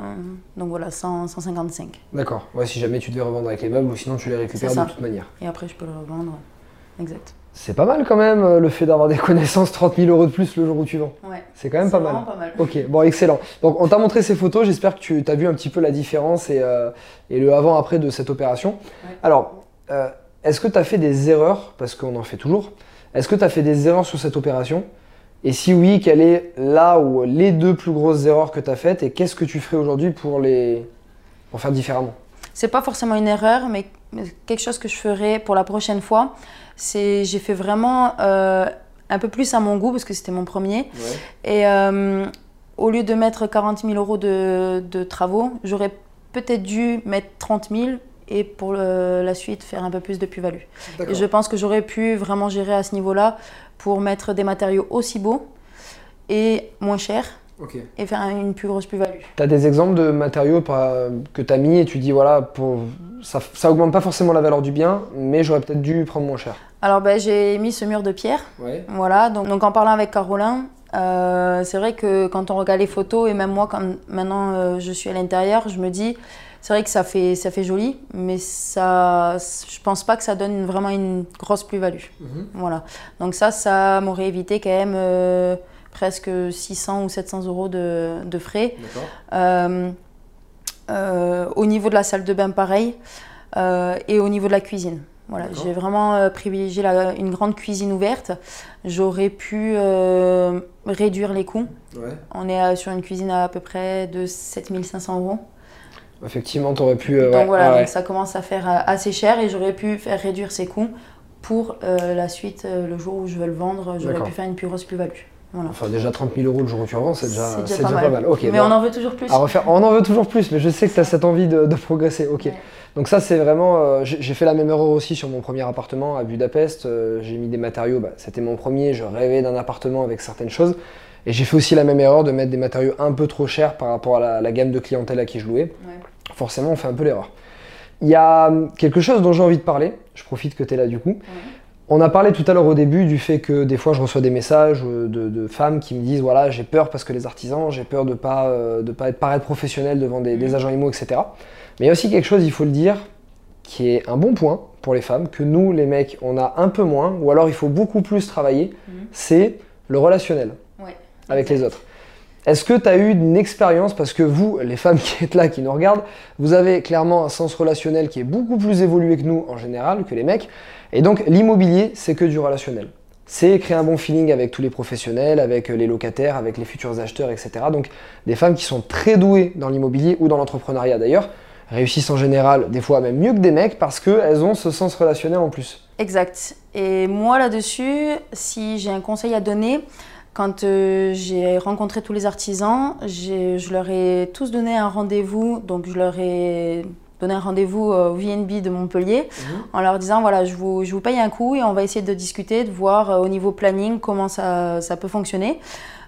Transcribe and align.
donc 0.57 0.69
voilà, 0.69 0.91
100, 0.91 1.27
155. 1.27 1.99
D'accord. 2.13 2.47
Ouais, 2.55 2.65
si 2.65 2.79
jamais 2.79 2.99
tu 2.99 3.11
devais 3.11 3.21
revendre 3.21 3.47
avec 3.47 3.61
les 3.61 3.69
meubles 3.69 3.91
ou 3.91 3.95
sinon 3.95 4.17
tu 4.17 4.29
les 4.29 4.35
récupères 4.37 4.69
de 4.75 4.89
toute 4.91 5.01
manière. 5.01 5.25
Et 5.41 5.47
après, 5.47 5.67
je 5.67 5.75
peux 5.75 5.85
le 5.85 5.91
revendre. 5.91 6.33
Exact. 6.99 7.33
C'est 7.53 7.75
pas 7.75 7.85
mal 7.85 8.05
quand 8.07 8.15
même 8.15 8.43
euh, 8.43 8.59
le 8.59 8.69
fait 8.69 8.85
d'avoir 8.85 9.07
des 9.07 9.17
connaissances 9.17 9.71
30 9.71 9.95
000 9.97 10.09
euros 10.09 10.25
de 10.25 10.31
plus 10.31 10.55
le 10.55 10.65
jour 10.65 10.77
où 10.77 10.85
tu 10.85 10.97
vends. 10.97 11.13
Ouais. 11.23 11.43
C'est 11.53 11.69
quand 11.69 11.79
même 11.79 11.91
pas 11.91 11.99
mal. 11.99 12.13
vraiment 12.13 12.25
pas 12.25 12.35
mal. 12.35 12.53
Ok, 12.57 12.77
bon, 12.87 13.01
excellent. 13.01 13.39
Donc, 13.61 13.81
on 13.81 13.87
t'a 13.87 13.97
montré 13.97 14.21
ces 14.21 14.35
photos. 14.35 14.65
J'espère 14.65 14.95
que 14.95 14.99
tu 14.99 15.23
as 15.27 15.35
vu 15.35 15.47
un 15.47 15.53
petit 15.53 15.69
peu 15.69 15.79
la 15.79 15.91
différence 15.91 16.49
et, 16.49 16.59
euh, 16.61 16.91
et 17.29 17.39
le 17.39 17.53
avant-après 17.53 17.99
de 17.99 18.09
cette 18.09 18.29
opération. 18.29 18.77
Ouais. 19.03 19.15
Alors, 19.23 19.63
euh, 19.91 20.09
est-ce 20.43 20.61
que 20.61 20.67
tu 20.67 20.77
as 20.77 20.83
fait 20.83 20.97
des 20.97 21.29
erreurs 21.29 21.73
Parce 21.77 21.95
qu'on 21.95 22.15
en 22.15 22.23
fait 22.23 22.37
toujours. 22.37 22.71
Est-ce 23.13 23.27
que 23.27 23.35
tu 23.35 23.43
as 23.43 23.49
fait 23.49 23.63
des 23.63 23.87
erreurs 23.87 24.05
sur 24.05 24.19
cette 24.19 24.37
opération? 24.37 24.83
Et 25.43 25.53
si 25.53 25.73
oui, 25.73 25.99
quelle 25.99 26.21
est 26.21 26.53
là 26.57 26.99
ou 26.99 27.23
les 27.23 27.51
deux 27.51 27.73
plus 27.73 27.91
grosses 27.91 28.25
erreurs 28.25 28.51
que 28.51 28.59
tu 28.59 28.69
as 28.69 28.75
faites 28.75 29.03
Et 29.03 29.11
qu'est-ce 29.11 29.35
que 29.35 29.45
tu 29.45 29.59
ferais 29.59 29.77
aujourd'hui 29.77 30.11
pour, 30.11 30.39
les... 30.39 30.87
pour 31.49 31.59
faire 31.59 31.71
différemment? 31.71 32.13
C'est 32.59 32.67
pas 32.67 32.81
forcément 32.81 33.15
une 33.15 33.29
erreur, 33.29 33.69
mais 33.69 33.85
quelque 34.45 34.59
chose 34.59 34.77
que 34.79 34.89
je 34.89 34.95
ferai 34.97 35.39
pour 35.39 35.55
la 35.55 35.63
prochaine 35.63 36.01
fois, 36.01 36.35
c'est 36.75 37.23
j'ai 37.23 37.39
fait 37.39 37.53
vraiment 37.53 38.19
euh, 38.19 38.65
un 39.09 39.17
peu 39.17 39.29
plus 39.29 39.53
à 39.53 39.61
mon 39.61 39.77
goût 39.77 39.91
parce 39.91 40.03
que 40.03 40.13
c'était 40.13 40.33
mon 40.33 40.43
premier. 40.43 40.89
Et 41.45 41.65
euh, 41.65 42.25
au 42.75 42.89
lieu 42.89 43.03
de 43.03 43.13
mettre 43.13 43.47
40 43.47 43.79
000 43.79 43.93
euros 43.93 44.17
de, 44.17 44.83
de 44.91 45.05
travaux, 45.05 45.53
j'aurais 45.63 45.91
peut-être 46.33 46.63
dû 46.63 46.99
mettre 47.05 47.27
30 47.39 47.69
000 47.71 47.91
et 48.27 48.43
pour 48.43 48.73
le- 48.73 49.21
la 49.23 49.35
suite 49.35 49.63
faire 49.63 49.85
un 49.85 49.89
peu 49.89 50.01
plus 50.01 50.19
de 50.19 50.25
plus-value. 50.25 50.63
Et 51.11 51.15
je 51.15 51.25
pense 51.25 51.47
que 51.47 51.55
j'aurais 51.55 51.81
pu 51.81 52.15
vraiment 52.17 52.49
gérer 52.49 52.73
à 52.73 52.83
ce 52.83 52.93
niveau-là 52.93 53.37
pour 53.77 54.01
mettre 54.01 54.33
des 54.33 54.43
matériaux 54.43 54.85
aussi 54.89 55.17
beaux 55.17 55.47
et 56.27 56.71
moins 56.81 56.97
chers 56.97 57.25
Et 57.97 58.05
faire 58.05 58.21
une 58.29 58.53
plus 58.53 58.67
grosse 58.67 58.85
plus-value. 58.85 59.19
Tu 59.35 59.43
as 59.43 59.47
des 59.47 59.67
exemples 59.67 59.95
de 59.95 60.11
matériaux 60.11 60.61
que 60.61 61.41
tu 61.41 61.53
as 61.53 61.57
mis 61.57 61.79
et 61.79 61.85
tu 61.85 61.97
dis 61.97 62.11
voilà, 62.11 62.41
pour... 62.41 62.79
ça, 63.21 63.39
ça 63.53 63.69
augmente 63.69 63.91
pas 63.91 64.01
forcément 64.01 64.33
la 64.33 64.41
valeur 64.41 64.61
du 64.61 64.71
bien, 64.71 65.01
mais 65.15 65.43
j'aurais 65.43 65.61
peut-être 65.61 65.81
dû 65.81 66.05
prendre 66.05 66.25
moins 66.25 66.37
cher. 66.37 66.55
Alors 66.81 67.01
ben, 67.01 67.19
j'ai 67.19 67.57
mis 67.57 67.71
ce 67.71 67.83
mur 67.83 68.03
de 68.03 68.11
pierre 68.11 68.39
Ouais. 68.59 68.85
Voilà, 68.87 69.29
donc, 69.29 69.47
donc 69.47 69.63
en 69.63 69.71
parlant 69.71 69.91
avec 69.91 70.11
Carolin, 70.11 70.65
euh, 70.95 71.63
c'est 71.63 71.77
vrai 71.77 71.93
que 71.93 72.27
quand 72.27 72.51
on 72.51 72.55
regarde 72.55 72.79
les 72.79 72.87
photos, 72.87 73.29
et 73.29 73.33
même 73.33 73.51
moi, 73.51 73.67
quand 73.69 73.81
maintenant 74.07 74.53
euh, 74.53 74.79
je 74.79 74.91
suis 74.91 75.09
à 75.09 75.13
l'intérieur, 75.13 75.67
je 75.67 75.79
me 75.79 75.89
dis, 75.89 76.17
c'est 76.61 76.73
vrai 76.73 76.83
que 76.83 76.89
ça 76.89 77.03
fait, 77.03 77.35
ça 77.35 77.51
fait 77.51 77.63
joli, 77.63 77.97
mais 78.13 78.37
ça, 78.37 79.37
je 79.37 79.79
pense 79.81 80.03
pas 80.03 80.17
que 80.17 80.23
ça 80.23 80.35
donne 80.35 80.65
vraiment 80.65 80.89
une 80.89 81.25
grosse 81.37 81.63
plus-value. 81.63 82.05
Voilà, 82.53 82.83
donc 83.19 83.33
ça, 83.33 83.51
ça 83.51 84.01
m'aurait 84.01 84.27
évité 84.27 84.59
quand 84.59 84.69
même 84.69 84.93
euh, 84.95 85.55
presque 85.91 86.29
600 86.51 87.03
ou 87.05 87.09
700 87.09 87.43
euros 87.45 87.67
de, 87.67 88.23
de 88.25 88.39
frais. 88.39 88.75
Euh, 89.33 89.91
euh, 90.89 91.45
au 91.55 91.65
niveau 91.65 91.89
de 91.89 91.93
la 91.93 92.03
salle 92.03 92.23
de 92.23 92.33
bain, 92.33 92.49
pareil. 92.51 92.95
euh, 93.57 93.95
et 94.07 94.19
au 94.19 94.29
niveau 94.29 94.45
de 94.47 94.51
la 94.51 94.61
cuisine. 94.61 95.01
Voilà, 95.27 95.45
j'ai 95.63 95.73
vraiment 95.73 96.15
euh, 96.15 96.29
privilégié 96.29 96.81
la- 96.83 97.13
une 97.13 97.29
grande 97.31 97.55
cuisine 97.55 97.91
ouverte. 97.91 98.31
J'aurais 98.85 99.29
pu 99.29 99.73
euh, 99.75 100.59
réduire 100.87 101.33
les 101.33 101.45
coûts. 101.45 101.65
Ouais. 101.95 102.09
On 102.33 102.47
est 102.49 102.75
sur 102.75 102.91
une 102.91 103.01
cuisine 103.01 103.29
à, 103.31 103.43
à 103.45 103.49
peu 103.49 103.59
près 103.59 104.05
de 104.07 104.25
7500 104.25 105.19
euros. 105.19 105.37
Effectivement, 106.25 106.73
tu 106.73 106.81
aurais 106.81 106.95
pu. 106.95 107.19
euh, 107.19 107.31
donc 107.31 107.41
ouais, 107.41 107.45
voilà, 107.45 107.71
ouais, 107.73 107.79
donc 107.79 107.87
ça 107.87 108.01
commence 108.01 108.35
à 108.35 108.41
faire 108.41 108.65
assez 108.87 109.11
cher 109.11 109.39
et 109.39 109.49
j'aurais 109.49 109.73
pu 109.73 109.97
faire 109.97 110.19
réduire 110.19 110.51
ces 110.51 110.65
coûts 110.67 110.89
pour 111.41 111.77
la 111.81 112.27
suite, 112.27 112.67
le 112.69 112.97
jour 112.97 113.15
où 113.15 113.27
je 113.27 113.35
veux 113.39 113.45
le 113.47 113.53
vendre, 113.53 113.95
j'aurais 113.99 114.15
pu 114.25 114.31
faire 114.31 114.45
une 114.45 114.55
plus 114.55 114.67
grosse 114.67 114.83
plus-value. 114.83 115.11
Voilà. 115.53 115.69
Enfin, 115.71 115.87
déjà 115.89 116.11
30 116.11 116.31
000 116.35 116.47
euros 116.47 116.61
le 116.61 116.67
jour 116.67 116.81
où 116.81 116.85
tu 116.85 116.95
c'est 117.15 117.27
déjà, 117.27 117.47
C'est 117.65 117.77
déjà 117.77 117.89
pas 117.89 117.95
déjà 117.95 118.09
mal. 118.09 118.25
Ok, 118.27 118.39
Mais 118.43 118.51
bon. 118.51 118.59
on 118.65 118.71
en 118.71 118.81
veut 118.81 118.91
toujours 118.91 119.15
plus. 119.15 119.31
À 119.31 119.37
refaire. 119.37 119.63
On 119.67 119.81
en 119.83 119.91
veut 119.91 120.03
toujours 120.03 120.27
plus, 120.27 120.51
mais 120.51 120.59
je 120.59 120.69
sais 120.69 120.87
que 120.87 120.93
tu 120.93 120.99
as 120.99 121.03
cette 121.03 121.25
envie 121.25 121.47
de, 121.47 121.65
de 121.65 121.75
progresser. 121.75 122.27
Ok. 122.27 122.45
Ouais. 122.45 122.53
Donc, 122.95 123.07
ça, 123.07 123.19
c'est 123.19 123.37
vraiment. 123.37 123.77
euh, 123.77 124.01
j'ai 124.03 124.33
fait 124.35 124.45
la 124.45 124.53
même 124.53 124.69
erreur 124.69 124.89
aussi 124.89 125.15
sur 125.15 125.27
mon 125.27 125.41
premier 125.41 125.61
appartement 125.63 126.17
à 126.17 126.23
Budapest. 126.23 126.85
Euh, 126.85 127.19
j'ai 127.23 127.37
mis 127.37 127.47
des 127.47 127.57
matériaux. 127.57 127.99
bah, 127.99 128.09
C'était 128.17 128.41
mon 128.41 128.57
premier. 128.57 128.93
Je 128.93 129.03
rêvais 129.03 129.41
d'un 129.41 129.55
appartement 129.55 130.03
avec 130.03 130.21
certaines 130.21 130.49
choses. 130.51 130.75
Et 131.25 131.33
j'ai 131.33 131.45
fait 131.45 131.57
aussi 131.57 131.73
la 131.75 131.83
même 131.83 131.99
erreur 131.99 132.23
de 132.23 132.31
mettre 132.31 132.51
des 132.51 132.57
matériaux 132.57 132.93
un 132.99 133.11
peu 133.11 133.25
trop 133.27 133.47
chers 133.47 133.75
par 133.75 133.89
rapport 133.89 134.17
à 134.17 134.19
la, 134.19 134.41
la 134.41 134.51
gamme 134.51 134.71
de 134.71 134.79
clientèle 134.79 135.19
à 135.19 135.25
qui 135.25 135.39
je 135.39 135.47
louais. 135.47 135.63
Ouais. 135.85 135.93
Forcément, 136.35 136.69
on 136.71 136.75
fait 136.75 136.87
un 136.87 136.93
peu 136.93 137.03
l'erreur. 137.03 137.31
Il 138.01 138.07
y 138.07 138.15
a 138.15 138.47
hum, 138.49 138.71
quelque 138.77 139.01
chose 139.01 139.21
dont 139.21 139.33
j'ai 139.33 139.43
envie 139.43 139.57
de 139.57 139.63
parler. 139.63 139.93
Je 140.13 140.23
profite 140.23 140.55
que 140.55 140.63
tu 140.63 140.75
es 140.75 140.77
là 140.77 140.87
du 140.87 140.99
coup. 140.99 141.17
On 141.91 142.01
a 142.01 142.09
parlé 142.09 142.31
tout 142.31 142.43
à 142.47 142.53
l'heure 142.53 142.65
au 142.67 142.75
début 142.75 143.05
du 143.05 143.17
fait 143.17 143.39
que 143.39 143.63
des 143.63 143.77
fois 143.77 143.93
je 143.93 144.01
reçois 144.01 144.21
des 144.21 144.29
messages 144.29 144.83
euh, 144.85 145.07
de, 145.07 145.27
de 145.27 145.47
femmes 145.47 145.79
qui 145.79 145.95
me 145.95 146.01
disent 146.03 146.21
voilà 146.21 146.51
j'ai 146.51 146.63
peur 146.63 146.89
parce 146.89 147.03
que 147.03 147.13
les 147.13 147.25
artisans, 147.25 147.71
j'ai 147.71 147.83
peur 147.83 148.05
de 148.05 148.13
pas 148.13 148.47
euh, 148.49 148.81
de 148.83 148.91
pas 148.91 149.09
être 149.09 149.17
paraître 149.19 149.45
professionnel 149.45 149.99
devant 149.99 150.21
des, 150.21 150.37
des 150.37 150.53
agents 150.55 150.69
IMO 150.69 150.89
etc. 150.89 151.21
Mais 151.79 151.85
il 151.85 151.87
y 151.87 151.89
a 151.89 151.93
aussi 151.93 152.11
quelque 152.11 152.25
chose 152.25 152.43
il 152.43 152.51
faut 152.51 152.65
le 152.65 152.71
dire 152.71 152.97
qui 153.63 153.89
est 153.89 154.07
un 154.07 154.17
bon 154.17 154.33
point 154.35 154.61
pour 154.81 154.93
les 154.93 155.01
femmes 155.01 155.27
que 155.29 155.41
nous 155.43 155.71
les 155.71 155.85
mecs 155.87 156.17
on 156.21 156.37
a 156.37 156.53
un 156.57 156.69
peu 156.69 156.83
moins 156.83 157.17
ou 157.21 157.31
alors 157.31 157.47
il 157.49 157.53
faut 157.55 157.69
beaucoup 157.69 158.01
plus 158.01 158.27
travailler, 158.27 158.71
Mhm. 158.87 158.93
c'est 159.11 159.55
le 159.87 159.97
relationnel 159.97 160.51
Ouais. 160.79 160.95
avec 161.27 161.49
les 161.49 161.63
autres. 161.63 161.81
Est-ce 162.49 162.63
que 162.63 162.73
tu 162.73 162.89
as 162.89 162.97
eu 162.97 163.11
une 163.11 163.37
expérience, 163.37 163.95
parce 163.95 164.11
que 164.11 164.23
vous, 164.23 164.57
les 164.63 164.75
femmes 164.75 164.97
qui 165.03 165.23
êtes 165.23 165.35
là, 165.35 165.49
qui 165.49 165.61
nous 165.61 165.71
regardent, 165.71 166.01
vous 166.39 166.53
avez 166.53 166.81
clairement 166.81 167.23
un 167.23 167.29
sens 167.29 167.53
relationnel 167.53 168.09
qui 168.09 168.21
est 168.21 168.23
beaucoup 168.23 168.57
plus 168.57 168.81
évolué 168.81 169.17
que 169.17 169.21
nous 169.21 169.45
en 169.47 169.57
général, 169.57 170.03
que 170.03 170.15
les 170.15 170.23
mecs, 170.23 170.49
et 170.91 171.03
donc 171.03 171.23
l'immobilier, 171.27 171.91
c'est 171.93 172.15
que 172.15 172.25
du 172.25 172.39
relationnel. 172.39 172.87
C'est 173.27 173.59
créer 173.59 173.77
un 173.77 173.83
bon 173.83 173.97
feeling 173.97 174.31
avec 174.31 174.49
tous 174.49 174.63
les 174.63 174.71
professionnels, 174.71 175.39
avec 175.39 175.67
les 175.67 175.85
locataires, 175.85 176.37
avec 176.37 176.57
les 176.57 176.65
futurs 176.65 176.99
acheteurs, 176.99 177.29
etc. 177.29 177.51
Donc 177.71 177.91
des 178.25 178.35
femmes 178.35 178.55
qui 178.55 178.65
sont 178.65 178.81
très 178.81 179.17
douées 179.17 179.51
dans 179.53 179.69
l'immobilier 179.69 180.17
ou 180.19 180.27
dans 180.27 180.37
l'entrepreneuriat 180.37 180.97
d'ailleurs, 180.97 181.29
réussissent 181.69 182.09
en 182.09 182.17
général 182.17 182.71
des 182.71 182.81
fois 182.81 182.99
même 182.99 183.17
mieux 183.17 183.33
que 183.33 183.37
des 183.37 183.51
mecs 183.51 183.77
parce 183.77 183.99
qu'elles 183.99 184.43
ont 184.43 184.55
ce 184.55 184.71
sens 184.71 184.95
relationnel 184.95 185.37
en 185.37 185.49
plus. 185.49 185.87
Exact. 185.99 186.55
Et 186.73 187.05
moi 187.05 187.37
là-dessus, 187.37 188.13
si 188.33 188.79
j'ai 188.79 188.89
un 188.89 189.01
conseil 189.01 189.35
à 189.35 189.39
donner, 189.39 189.81
quand 190.39 190.63
euh, 190.63 191.11
j'ai 191.13 191.57
rencontré 191.57 192.01
tous 192.01 192.13
les 192.13 192.25
artisans, 192.25 192.95
je 193.05 193.73
leur 193.73 193.89
ai 193.89 194.31
tous 194.33 194.51
donné 194.51 194.77
un 194.77 194.87
rendez-vous. 194.87 195.59
Donc 195.59 195.85
je 195.85 195.93
leur 195.95 196.17
ai 196.17 196.85
donné 197.19 197.33
un 197.33 197.41
rendez-vous 197.41 197.91
euh, 197.91 198.11
au 198.11 198.13
VNB 198.13 198.61
de 198.61 198.69
Montpellier 198.69 199.27
en 199.73 199.81
leur 199.81 199.99
disant 199.99 200.21
voilà, 200.21 200.45
je 200.45 200.55
vous, 200.55 200.85
je 200.85 200.93
vous 200.93 201.01
paye 201.01 201.19
un 201.19 201.29
coup 201.29 201.55
et 201.55 201.63
on 201.63 201.73
va 201.73 201.83
essayer 201.83 202.05
de 202.05 202.13
discuter, 202.13 202.63
de 202.63 202.71
voir 202.71 203.11
euh, 203.11 203.17
au 203.17 203.27
niveau 203.27 203.51
planning 203.51 203.99
comment 203.99 204.29
ça, 204.29 204.79
ça 204.79 204.95
peut 204.95 205.09
fonctionner. 205.09 205.59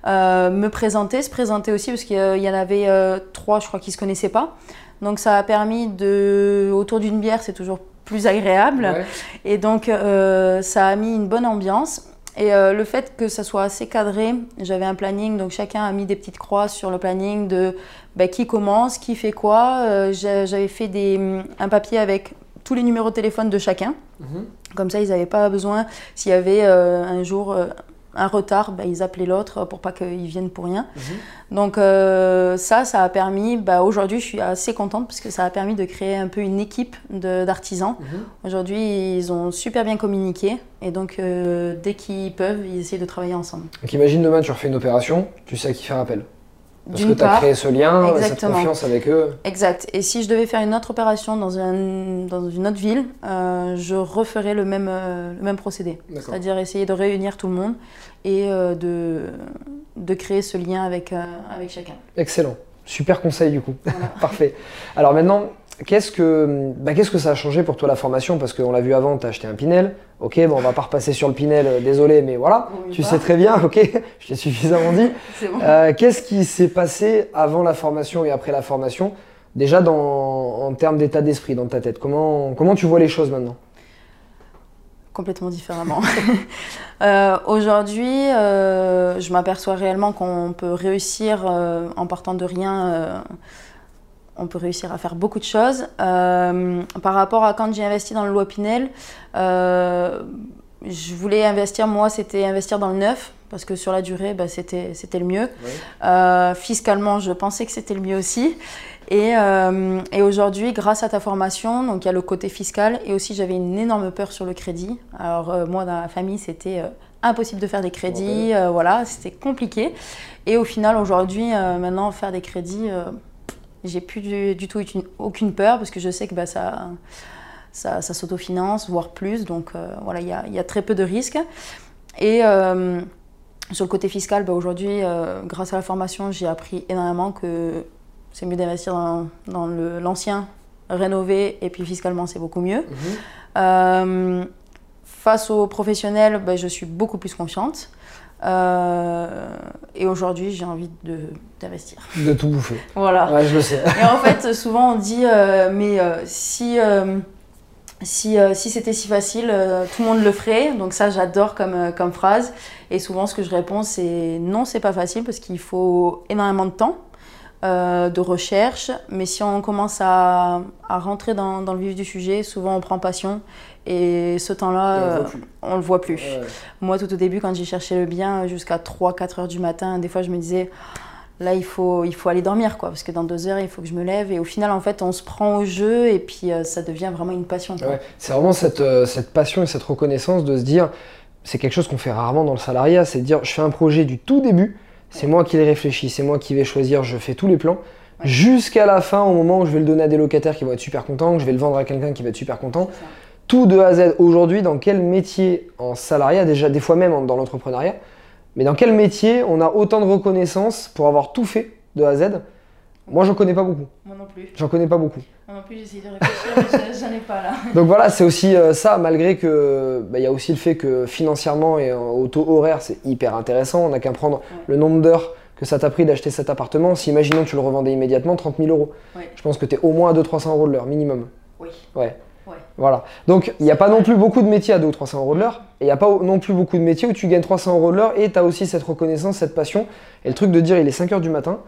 Euh, 0.08 0.50
me 0.50 0.70
présenter, 0.70 1.22
se 1.24 1.30
présenter 1.30 1.74
aussi 1.74 1.92
parce 1.92 2.06
qu'il 2.06 2.16
y 2.16 2.50
en 2.50 2.54
avait 2.54 2.88
euh, 2.88 3.20
trois, 3.34 3.60
je 3.60 3.68
crois, 3.68 3.82
qui 3.82 3.92
se 3.92 3.98
connaissaient 3.98 4.30
pas. 4.30 4.56
Donc 5.02 5.20
ça 5.20 5.38
a 5.38 5.44
permis 5.44 5.88
de, 5.88 6.72
autour 6.74 7.02
d'une 7.02 7.20
bière, 7.20 7.42
c'est 7.44 7.52
toujours 7.52 7.80
plus 8.06 8.28
agréable. 8.28 8.84
Ouais. 8.84 9.06
Et 9.44 9.58
donc, 9.58 9.88
ça 9.88 10.88
a 10.88 10.96
mis 10.96 11.16
une 11.16 11.28
bonne 11.28 11.46
ambiance. 11.46 12.08
Et 12.38 12.54
euh, 12.54 12.72
le 12.74 12.84
fait 12.86 13.14
que 13.18 13.28
ça 13.28 13.44
soit 13.44 13.64
assez 13.64 13.88
cadré, 13.88 14.34
j'avais 14.60 14.86
un 14.86 14.96
planning, 14.96 15.38
donc 15.38 15.52
chacun 15.52 15.84
a 15.84 15.92
mis 15.92 16.06
des 16.06 16.16
petites 16.16 16.38
croix 16.38 16.68
sur 16.70 16.90
le 16.90 16.98
planning 16.98 17.48
de 17.48 17.76
bah, 18.16 18.28
qui 18.30 18.48
commence, 18.48 18.98
qui 18.98 19.16
fait 19.16 19.34
quoi. 19.34 19.80
Euh, 19.88 20.14
j'a- 20.14 20.46
J'avais 20.46 20.70
fait 20.70 20.88
des, 20.88 21.20
un 21.60 21.68
papier 21.70 21.98
avec 21.98 22.34
tous 22.64 22.74
les 22.74 22.84
numéros 22.84 23.10
de 23.10 23.16
téléphone 23.16 23.50
de 23.50 23.58
chacun. 23.58 23.96
Mhm. 24.22 24.46
Comme 24.76 24.90
ça, 24.90 25.02
ils 25.02 25.10
n'avaient 25.10 25.26
pas 25.26 25.50
besoin, 25.50 25.86
s'il 26.16 26.32
y 26.32 26.34
avait 26.36 26.62
euh, 26.64 27.04
un 27.04 27.24
jour 27.24 27.52
un 28.16 28.28
retard, 28.28 28.72
bah, 28.72 28.84
ils 28.86 29.04
appelaient 29.04 29.26
l'autre 29.26 29.66
pour 29.66 29.80
pas 29.80 29.92
qu'ils 29.92 30.26
viennent 30.26 30.50
pour 30.50 30.66
rien. 30.66 30.88
Mhm. 30.96 31.56
Donc 31.56 31.78
euh, 31.78 32.58
ça, 32.58 32.86
ça 32.86 33.04
a 33.04 33.10
permis, 33.10 33.58
bah, 33.58 33.84
aujourd'hui 33.84 34.20
je 34.20 34.26
suis 34.26 34.42
assez 34.42 34.74
contente 34.74 35.08
parce 35.08 35.22
que 35.22 35.30
ça 35.30 35.46
a 35.46 35.50
permis 35.50 35.76
de 35.76 35.86
créer 35.86 36.16
un 36.16 36.28
peu 36.28 36.42
une 36.42 36.60
équipe 36.60 36.96
d'artisans. 37.10 37.96
Mhm. 38.00 38.20
Aujourd'hui, 38.46 39.18
ils 39.18 39.32
ont 39.32 39.52
super 39.52 39.84
bien 39.84 39.98
communiqué 39.98 40.58
et 40.82 40.92
donc 40.92 41.18
euh, 41.20 41.76
dès 41.82 41.94
qu'ils 41.94 42.34
peuvent, 42.34 42.66
ils 42.66 42.80
essaient 42.80 42.98
de 42.98 43.06
travailler 43.06 43.36
ensemble. 43.36 43.66
Donc 43.82 43.94
imagine 43.94 44.22
demain 44.22 44.42
tu 44.42 44.52
refais 44.52 44.68
une 44.68 44.76
opération, 44.76 45.28
tu 45.46 45.58
sais 45.58 45.70
à 45.70 45.74
qui 45.74 45.84
faire 45.84 45.98
appel. 45.98 46.26
Parce 46.90 47.04
que 47.06 47.14
tu 47.14 47.22
as 47.24 47.28
part, 47.28 47.38
créé 47.40 47.54
ce 47.54 47.68
lien, 47.68 48.08
cette 48.08 48.24
exactement. 48.24 48.54
confiance 48.56 48.84
avec 48.84 49.08
eux. 49.08 49.36
exact. 49.44 49.88
Et 49.94 50.02
si 50.02 50.24
je 50.24 50.30
devais 50.30 50.48
faire 50.48 50.62
une 50.62 50.74
autre 50.74 50.90
opération 50.92 51.38
dans, 51.38 51.60
un- 51.60 52.26
dans 52.26 52.50
une 52.50 52.66
autre 52.68 52.78
ville, 52.78 53.06
euh, 53.24 53.76
je 53.78 53.96
referais 53.96 54.54
le 54.56 54.66
même, 54.66 54.88
euh, 54.90 55.34
le 55.38 55.44
même 55.44 55.58
procédé. 55.58 56.00
C'est-à-dire 56.16 56.58
essayer 56.58 56.86
de 56.88 56.94
réunir 56.94 57.38
tout 57.38 57.48
le 57.48 57.54
monde 57.54 57.74
et 58.26 58.46
euh, 58.52 58.74
de, 58.76 59.26
de 59.96 60.14
créer 60.16 60.42
ce 60.42 60.58
lien 60.58 60.84
avec, 60.84 61.14
avec 61.56 61.70
chacun. 61.70 61.94
Excellent. 62.18 62.56
Super 62.84 63.22
conseil 63.22 63.52
du 63.52 63.62
coup. 63.62 63.76
Voilà. 63.86 64.08
Parfait. 64.20 64.56
Alors 64.96 65.14
maintenant, 65.14 65.52
qu'est-ce 65.86 66.12
que, 66.12 66.74
bah, 66.78 66.94
qu'est-ce 66.94 67.12
que 67.12 67.18
ça 67.18 67.32
a 67.32 67.36
changé 67.36 67.64
pour 67.64 67.78
toi 67.78 67.88
la 67.88 67.96
formation? 67.96 68.38
Parce 68.38 68.54
qu'on 68.54 68.72
l'a 68.72 68.82
vu 68.82 68.94
avant, 68.94 69.18
tu 69.18 69.26
as 69.26 69.30
acheté 69.30 69.48
un 69.48 69.54
Pinel. 69.54 69.96
Ok, 70.20 70.40
bon, 70.48 70.58
on 70.58 70.62
va 70.62 70.74
pas 70.74 70.84
repasser 70.84 71.14
sur 71.14 71.28
le 71.28 71.34
Pinel, 71.34 71.66
euh, 71.68 71.80
désolé, 71.80 72.22
mais 72.22 72.36
voilà. 72.36 72.70
Tu 72.92 73.02
sais 73.04 73.18
très 73.18 73.38
bien, 73.38 73.62
ok, 73.64 73.80
je 74.20 74.28
t'ai 74.28 74.36
suffisamment 74.36 74.94
dit. 74.94 75.10
Bon. 75.52 75.60
Euh, 75.64 75.92
qu'est-ce 75.98 76.22
qui 76.22 76.46
s'est 76.46 76.68
passé 76.68 77.30
avant 77.34 77.64
la 77.64 77.74
formation 77.74 78.24
et 78.24 78.30
après 78.32 78.52
la 78.52 78.62
formation 78.62 79.14
Déjà 79.56 79.82
dans, 79.82 80.62
en 80.62 80.74
termes 80.76 80.98
d'état 80.98 81.22
d'esprit 81.22 81.56
dans 81.56 81.66
ta 81.66 81.82
tête, 81.82 82.00
comment, 82.00 82.54
comment 82.54 82.76
tu 82.76 82.86
vois 82.86 83.00
les 83.00 83.08
choses 83.08 83.32
maintenant? 83.32 83.56
Complètement 85.14 85.50
différemment. 85.50 86.02
Euh, 87.02 87.40
aujourd'hui, 87.48 88.28
je 88.30 89.34
m'aperçois 89.34 89.74
réellement 89.74 90.12
qu'on 90.12 90.54
peut 90.56 90.72
réussir 90.72 91.46
en 91.48 92.06
partant 92.06 92.36
de 92.36 92.46
rien. 92.46 93.24
On 94.38 94.48
peut 94.48 94.58
réussir 94.58 94.92
à 94.92 94.98
faire 94.98 95.16
beaucoup 95.16 95.40
de 95.40 95.44
choses. 95.44 95.88
par 95.98 97.14
rapport 97.14 97.44
à 97.44 97.54
quand 97.54 97.74
j'ai 97.74 97.84
investi 97.84 98.14
dans 98.14 98.26
le 98.26 98.32
loi 98.32 98.48
Pinel, 98.48 98.90
je 99.36 101.14
voulais 101.14 101.46
investir, 101.46 101.88
moi, 101.88 102.10
c'était 102.10 102.44
investir 102.44 102.80
dans 102.80 102.90
le 102.90 102.98
neuf, 102.98 103.34
parce 103.50 103.66
que 103.66 103.76
sur 103.76 103.92
la 103.92 104.02
durée, 104.02 104.34
bah, 104.34 104.48
c'était 104.48 104.94
le 105.14 105.26
mieux. 105.26 105.50
fiscalement, 106.56 107.20
je 107.20 107.32
pensais 107.32 107.66
que 107.66 107.72
c'était 107.72 107.94
le 107.94 108.02
mieux 108.02 108.18
aussi. 108.18 108.56
Euh, 109.12 110.02
et, 110.12 110.22
aujourd'hui, 110.22 110.74
grâce 110.74 111.04
à 111.04 111.10
ta 111.10 111.20
formation, 111.20 111.84
donc 111.84 112.06
il 112.06 112.08
y 112.08 112.10
a 112.10 112.14
le 112.14 112.22
côté 112.22 112.48
fiscal 112.50 113.00
et 113.06 113.14
aussi 113.14 113.34
j'avais 113.36 113.56
une 113.56 113.78
énorme 113.78 114.12
peur 114.12 114.32
sur 114.32 114.46
le 114.46 114.54
crédit. 114.54 114.98
Alors 115.18 115.52
euh, 115.52 115.66
moi, 115.66 115.86
dans 115.86 116.00
la 116.00 116.08
famille, 116.08 116.38
c'était 116.38 116.80
euh, 116.80 116.88
impossible 117.22 117.60
de 117.60 117.68
faire 117.68 117.82
des 117.82 117.92
crédits, 117.92 118.52
voilà, 118.72 119.06
c'était 119.06 119.32
compliqué. 119.32 119.94
Et 120.46 120.58
au 120.58 120.64
final, 120.64 120.98
aujourd'hui, 120.98 121.52
maintenant, 121.52 122.12
faire 122.12 122.32
des 122.32 122.42
crédits, 122.42 122.90
j'ai 123.84 124.02
plus 124.02 124.22
du, 124.22 124.68
tout 124.68 124.84
aucune 125.18 125.54
peur 125.54 125.78
parce 125.78 125.92
que 125.92 126.00
je 126.00 126.10
sais 126.10 126.28
que 126.28 126.36
bah, 126.36 126.46
ça, 126.46 126.90
ça, 127.72 128.02
s'autofinance, 128.02 128.90
voire 128.90 129.10
plus. 129.10 129.46
Donc 129.46 129.72
voilà, 130.04 130.22
il 130.22 130.54
y 130.54 130.60
a, 130.60 130.64
très 130.64 130.82
peu 130.82 130.96
de 130.96 131.04
risques. 131.04 131.40
Et 132.20 132.42
sur 133.72 133.86
le 133.86 133.90
côté 133.90 134.10
fiscal, 134.10 134.46
bah, 134.46 134.54
aujourd'hui, 134.54 135.02
grâce 135.46 135.74
à 135.74 135.78
la 135.78 135.82
formation, 135.82 136.32
j'ai 136.32 136.48
appris 136.48 136.86
énormément 136.90 137.32
que 137.32 137.86
c'est 138.34 138.46
mieux 138.46 138.56
d'investir 138.56 138.94
dans, 139.48 139.68
l'ancien, 139.68 140.48
rénové, 140.90 141.58
et 141.62 141.70
puis 141.70 141.86
fiscalement, 141.86 142.28
c'est 142.28 142.40
beaucoup 142.40 142.62
mieux. 142.62 142.82
Mhm. 142.82 142.96
Euh, 143.58 144.46
face 145.04 145.50
aux 145.50 145.68
professionnels, 145.68 146.42
ben, 146.44 146.58
je 146.58 146.68
suis 146.68 146.86
beaucoup 146.86 147.18
plus 147.18 147.36
confiante. 147.36 147.90
Euh, 148.44 149.28
et 149.96 150.08
aujourd'hui, 150.08 150.52
j'ai 150.52 150.66
envie 150.66 150.90
d'investir. 151.60 152.00
De, 152.18 152.34
tout 152.34 152.48
bouffer. 152.48 152.80
Voilà. 152.96 153.32
Ouais, 153.32 153.46
je 153.46 153.56
le 153.56 153.62
sais. 153.62 153.84
Et 154.02 154.06
en 154.06 154.18
fait, 154.18 154.54
souvent 154.54 154.94
on 154.94 154.96
dit, 154.98 155.26
euh, 155.26 155.70
mais 155.72 156.00
si, 156.26 156.78
si, 158.02 158.38
si 158.54 158.70
c'était 158.70 158.94
si 158.94 159.08
facile, 159.08 159.54
tout 159.96 160.02
le 160.02 160.08
monde 160.08 160.24
le 160.24 160.32
ferait. 160.32 160.74
Donc 160.74 160.94
ça, 160.94 161.10
j'adore 161.10 161.56
comme, 161.56 161.94
comme 161.96 162.14
phrase. 162.14 162.54
Et 162.90 163.00
souvent, 163.00 163.28
ce 163.28 163.36
que 163.36 163.44
je 163.44 163.50
réponds, 163.50 163.84
c'est 163.84 164.40
non, 164.40 164.66
c'est 164.66 164.80
pas 164.80 164.94
facile 164.94 165.24
parce 165.24 165.40
qu'il 165.40 165.60
faut 165.60 166.24
énormément 166.30 166.66
de 166.66 166.72
temps. 166.72 166.98
Euh, 167.64 168.10
de 168.10 168.22
recherche, 168.22 168.90
mais 169.10 169.28
si 169.28 169.44
on 169.44 169.62
commence 169.62 170.00
à, 170.02 170.64
rentrer 170.90 171.36
dans, 171.36 171.62
le 171.62 171.78
vif 171.78 171.94
du 171.94 172.04
sujet, 172.04 172.42
souvent 172.42 172.76
on 172.76 172.82
prend 172.82 172.98
passion 172.98 173.42
et 173.86 174.40
ce 174.40 174.52
temps-là, 174.52 175.26
on, 175.62 175.76
le 175.76 175.82
voit 175.82 176.02
plus. 176.02 176.24
Moi, 176.82 176.98
tout 176.98 177.14
au 177.14 177.18
début, 177.18 177.40
quand 177.40 177.54
j'ai 177.54 177.66
cherché 177.66 178.00
le 178.00 178.08
bien 178.08 178.48
jusqu'à 178.48 178.78
3-4 178.78 179.42
heures 179.42 179.48
du 179.48 179.60
matin, 179.60 180.00
des 180.00 180.08
fois 180.08 180.24
je 180.24 180.32
me 180.32 180.38
disais, 180.38 180.72
là 181.40 181.54
il 181.54 181.64
faut, 181.64 182.04
il 182.04 182.16
faut 182.16 182.30
aller 182.30 182.42
dormir, 182.42 182.80
quoi, 182.80 182.90
parce 182.90 183.04
que 183.04 183.12
dans 183.12 183.24
deux 183.24 183.46
heures 183.46 183.60
il 183.60 183.70
faut 183.70 183.84
que 183.84 183.88
je 183.88 183.94
me 183.94 184.04
lève. 184.04 184.32
Et 184.32 184.40
au 184.40 184.44
final, 184.44 184.72
en 184.72 184.82
fait, 184.82 185.04
on 185.04 185.12
se 185.12 185.22
prend 185.22 185.58
au 185.58 185.66
jeu 185.66 186.08
et 186.08 186.18
puis 186.18 186.52
euh, 186.52 186.64
ça 186.64 186.82
devient 186.82 187.12
vraiment 187.14 187.32
une 187.32 187.46
passion. 187.46 187.76
C'est 188.18 188.34
vraiment 188.34 188.54
cette, 188.54 188.82
euh, 188.82 189.06
cette 189.06 189.34
passion 189.34 189.62
et 189.62 189.68
cette 189.68 189.84
reconnaissance 189.84 190.46
de 190.46 190.58
se 190.58 190.64
dire, 190.64 190.90
c'est 191.44 191.60
quelque 191.60 191.74
chose 191.74 191.88
qu'on 191.88 192.00
fait 192.00 192.12
rarement 192.12 192.44
dans 192.44 192.54
le 192.54 192.60
salariat, 192.60 193.06
c'est 193.06 193.20
de 193.20 193.26
dire, 193.26 193.44
je 193.44 193.52
fais 193.52 193.62
un 193.62 193.70
projet 193.70 194.04
du 194.04 194.18
tout 194.18 194.42
début 194.42 194.80
c'est 195.12 195.28
moi 195.28 195.44
qui 195.44 195.58
les 195.58 195.66
réfléchis, 195.66 196.10
c'est 196.10 196.24
moi 196.24 196.40
qui 196.40 196.56
vais 196.56 196.64
choisir, 196.64 197.04
je 197.04 197.18
fais 197.18 197.36
tous 197.36 197.48
les 197.48 197.58
plans. 197.58 197.78
Jusqu'à 198.24 198.86
la 198.86 199.02
fin, 199.02 199.24
au 199.24 199.34
moment 199.34 199.60
où 199.60 199.66
je 199.66 199.72
vais 199.72 199.80
le 199.80 199.86
donner 199.86 200.04
à 200.04 200.08
des 200.08 200.18
locataires 200.18 200.56
qui 200.56 200.64
vont 200.64 200.72
être 200.72 200.80
super 200.80 201.06
contents, 201.06 201.34
que 201.34 201.40
je 201.40 201.46
vais 201.46 201.52
le 201.52 201.58
vendre 201.58 201.78
à 201.78 201.84
quelqu'un 201.84 202.14
qui 202.14 202.24
va 202.24 202.30
être 202.30 202.36
super 202.36 202.60
content. 202.60 202.90
Tout 203.48 203.66
de 203.66 203.78
A 203.80 203.88
à 203.88 203.94
Z. 203.94 204.16
Aujourd'hui, 204.20 204.62
dans 204.62 204.78
quel 204.78 205.02
métier 205.02 205.70
en 205.78 205.96
salariat, 205.96 206.46
déjà 206.46 206.70
des 206.70 206.80
fois 206.80 206.96
même 206.96 207.26
dans 207.26 207.36
l'entrepreneuriat, 207.36 207.96
mais 208.56 208.64
dans 208.64 208.76
quel 208.76 208.94
métier 208.94 209.44
on 209.44 209.60
a 209.60 209.70
autant 209.70 210.00
de 210.00 210.06
reconnaissance 210.06 210.90
pour 210.94 211.08
avoir 211.08 211.34
tout 211.34 211.46
fait 211.46 211.72
de 211.96 212.04
A 212.04 212.10
à 212.10 212.16
Z 212.16 212.42
moi, 213.12 213.26
j'en 213.26 213.36
connais 213.36 213.54
pas 213.54 213.64
beaucoup. 213.64 213.88
Moi 214.06 214.16
non 214.18 214.26
plus. 214.34 214.50
J'en 214.56 214.68
connais 214.68 214.88
pas 214.88 214.98
beaucoup. 214.98 215.20
Moi 215.48 215.58
non 215.58 215.64
plus, 215.64 215.78
j'essaie 215.78 215.98
de 215.98 216.14
réfléchir, 216.14 216.88
mais 216.88 216.94
j'en 216.98 217.16
ai 217.16 217.20
pas 217.20 217.42
là. 217.42 217.52
Donc 217.76 217.88
voilà, 217.88 218.10
c'est 218.10 218.24
aussi 218.24 218.56
euh, 218.56 218.74
ça, 218.74 218.98
malgré 218.98 219.38
que 219.38 220.04
bah, 220.10 220.20
il 220.20 220.24
y 220.24 220.28
a 220.28 220.32
aussi 220.32 220.52
le 220.52 220.58
fait 220.58 220.76
que 220.76 221.06
financièrement 221.06 221.78
et 221.78 221.92
au 221.94 222.28
taux 222.28 222.46
horaire, 222.50 222.82
c'est 222.82 223.06
hyper 223.06 223.36
intéressant. 223.36 223.86
On 223.86 223.90
n'a 223.90 224.00
qu'à 224.00 224.12
prendre 224.12 224.42
le 224.68 224.78
nombre 224.78 225.02
d'heures 225.02 225.36
que 225.58 225.66
ça 225.66 225.78
t'a 225.78 225.90
pris 225.90 226.06
d'acheter 226.06 226.32
cet 226.32 226.50
appartement. 226.50 226.96
Si 226.96 227.10
imaginons 227.12 227.44
que 227.44 227.50
tu 227.50 227.56
le 227.56 227.62
revendais 227.62 227.94
immédiatement, 227.94 228.36
30 228.36 228.58
000 228.58 228.70
euros. 228.70 228.92
Je 229.36 229.42
pense 229.42 229.58
que 229.58 229.66
tu 229.66 229.76
es 229.76 229.80
au 229.84 229.92
moins 229.92 230.10
à 230.10 230.14
200-300 230.14 230.50
euros 230.50 230.68
de 230.68 230.74
l'heure, 230.74 230.86
minimum. 230.86 231.28
Oui. 231.60 231.70
Ouais. 231.96 232.16
Voilà. 232.78 233.04
Donc, 233.28 233.54
il 233.60 233.66
n'y 233.66 233.72
a 233.72 233.76
pas 233.76 233.90
non 233.90 234.02
plus 234.02 234.16
beaucoup 234.16 234.42
de 234.42 234.48
métiers 234.48 234.74
à 234.74 234.80
2 234.80 234.88
ou 234.88 234.92
300 234.92 235.20
euros 235.20 235.36
de 235.36 235.40
l'heure. 235.40 235.62
Et 235.80 235.84
il 235.84 235.86
n'y 235.86 235.92
a 235.92 235.98
pas 235.98 236.10
non 236.22 236.40
plus 236.40 236.54
beaucoup 236.54 236.78
de 236.78 236.82
métiers 236.82 237.08
où 237.08 237.14
tu 237.14 237.28
gagnes 237.28 237.42
300 237.42 237.78
euros 237.78 237.92
de 237.92 237.98
l'heure 237.98 238.14
et 238.18 238.32
tu 238.32 238.40
as 238.40 238.44
aussi 238.44 238.66
cette 238.66 238.84
reconnaissance, 238.84 239.38
cette 239.38 239.54
passion. 239.54 239.86
Et 240.26 240.30
le 240.30 240.34
truc 240.34 240.52
de 240.52 240.60
dire, 240.60 240.78
il 240.80 240.88
est 240.88 240.92
5 240.92 241.12
heures 241.12 241.22
du 241.22 241.30
matin, 241.30 241.60